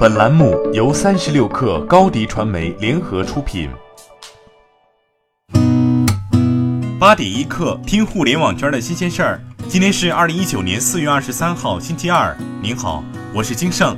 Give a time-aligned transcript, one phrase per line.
[0.00, 3.68] 本栏目由三十六氪高低传媒联合出品。
[6.98, 9.42] 八点一刻，听互联网圈的新鲜事儿。
[9.68, 12.34] 今天是二零一九年四月二十三号，星期二。
[12.62, 13.94] 您好，我是金盛。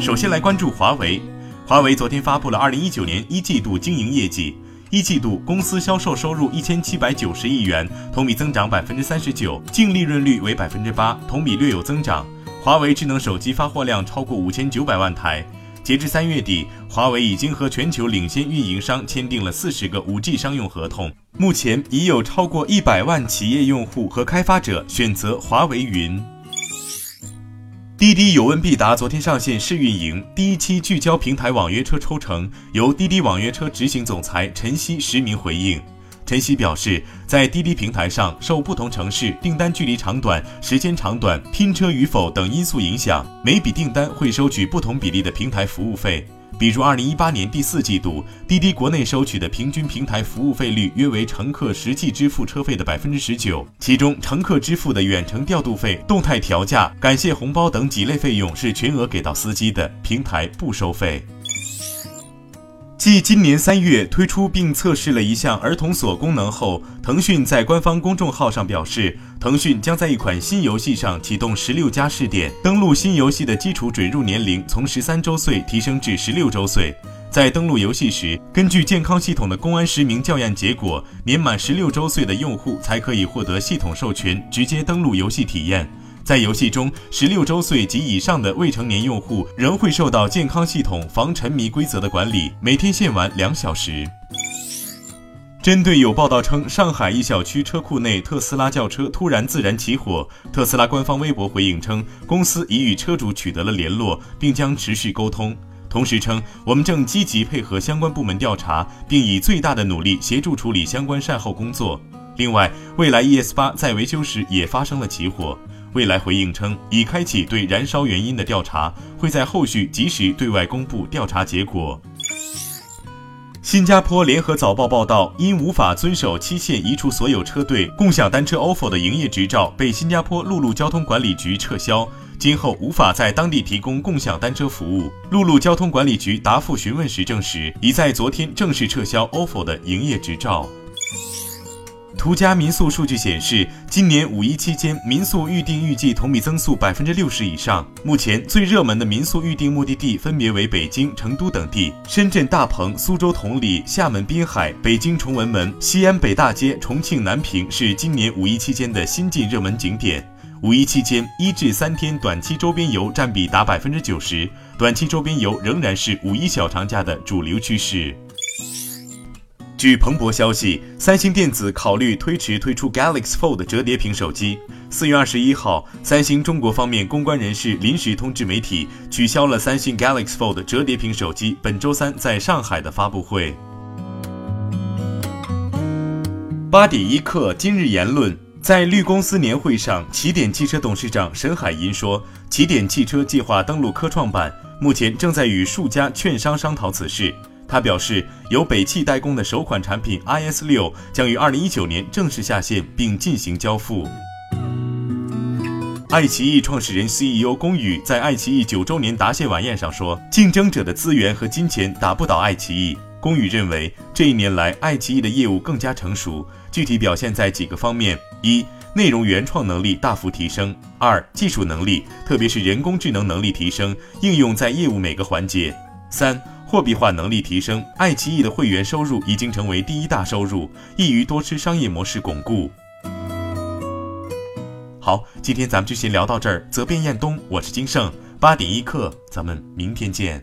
[0.00, 1.20] 首先来关注华为。
[1.66, 4.56] 华为昨天发布了二零一九年一季度经营业绩。
[4.88, 12.26] 一季度公司销售收入一千七百九十亿元，同比增长百分之三十九，净利润率为百分之八，同比略有增长。
[12.60, 15.44] 华为智能手机发货量超过五千九百万台。
[15.84, 26.22] 截至三月底，华为已经和全球领先运营商签订了四十个五 G 商用合同，目前已有超过一百万企业用户和开发者选择华为云。
[27.96, 35.80] 滴滴有问必答昨天上线试运营，第一期聚焦平台网约车抽成，由滴滴网约车执行总裁陈曦实名回应。
[36.28, 46.28] 陈曦表示，在滴滴平台上，受不同城市订单距离长短、时间长短、拼车与否等因素影响，每笔订单会收取不同比例的平台服务费。
[46.58, 61.24] 比如，二零一八年第四季度，滴滴国内收取的平均平台服务费率约为乘客实际支付车费的百分之十九，其中乘客支付的远程调度费、动态调价、感谢红包等几类费用是全额给到司机的，平台不收费。
[62.98, 76.92] 继今年三月推出并测试了一项儿童锁功能后，腾讯在官方公众号上表示，腾讯将在一款新游戏上启动十六加试点，登录新游戏的基础准入年龄从十三周岁提升至十六周岁。
[77.30, 85.88] 在登录游戏时，根据健康系统的公安实名校验结果，年满十六周岁的用户才可以获得系统授权，直接登录游戏体验。
[86.28, 94.06] 在游戏中，十六周岁及以上的未成年用户仍会受到健康系统防沉迷规则的管理，每天限玩两小时。
[95.62, 105.56] 针对有报道称上海一小区车库内特斯拉轿车突然自燃起火，特斯拉官方微博回应称，公司已与车主取得了联络，并将持续沟通。
[105.88, 111.98] 同时称，我们正积极配合相关部门调查，并以最大的努力协助处理相关善后工作。
[112.36, 115.58] 另外，蔚来 ES 八在维修时也发生了起火。
[115.94, 122.00] 未来回应称，已开启对燃烧原因的调查，会在后续及时对外公布调查结果。
[123.60, 135.10] 新加坡联合早报报道，因无法遵守期限移除所有车队共享单车 ofo 的营业执照，被新加坡陆路交通管理局撤销，今后无法在当地提供共享单车服务。
[135.30, 140.66] 陆路交通管理局答复询问时证实，已在昨天正式撤销 ofo 的营业执照。
[142.18, 147.88] 途家民宿数据显示，今年五一期间民宿预订预计同比增速百分之六十以上。
[148.02, 160.28] 目前最热门的民宿预订目的地分别为北京、成都等地，深圳大鹏、苏州同里、厦门滨海、北京崇文门、西安北大街、重庆南坪是今年五一期间的新晋热门景点。
[160.62, 168.12] 五一期间一至三天短期周边游占比达百分之九十，短期周边游仍然是五一小长假的主流趋势。
[169.78, 174.58] 据彭博消息，三星电子考虑推迟推出 Galaxy Fold 折叠屏手机。
[174.90, 183.54] 四月二十一号，三星中国方面公关人士临时通知媒体，取消了三星 Galaxy Fold 折叠屏手机本周三在上海的发布会。
[186.72, 197.32] 八点一刻，今日言论，在绿公司年会上，起点汽车董事长沈海银说，起点汽车计划登陆科创板，目前正在与数家券商商讨此事。
[197.68, 204.08] 他表示，由北汽代工的首款产品 iS 六将于二零一九年正式下线并进行交付。
[206.08, 218.64] 爱奇艺创始人 CEO 龚宇在爱奇艺九周年答谢晚宴上说：“竞争者的资源和金钱打不倒爱奇艺。”龚宇认为，这一年来爱奇艺的业务更加成熟，具体表现在几个方面：一、
[218.94, 225.70] 内容原创能力大幅提升；二、技术能力，特别是人工智能能力提升，应用在业务每个环节；
[226.10, 226.40] 三。
[226.70, 232.70] 货币化能力提升，爱奇艺的会员收入已经成为第一大收入，易于多吃商业模式巩固。
[235.00, 236.68] 好，今天咱们就先聊到这儿。
[236.70, 240.42] 责编：彦东，我是金盛，八点一刻，咱们明天见。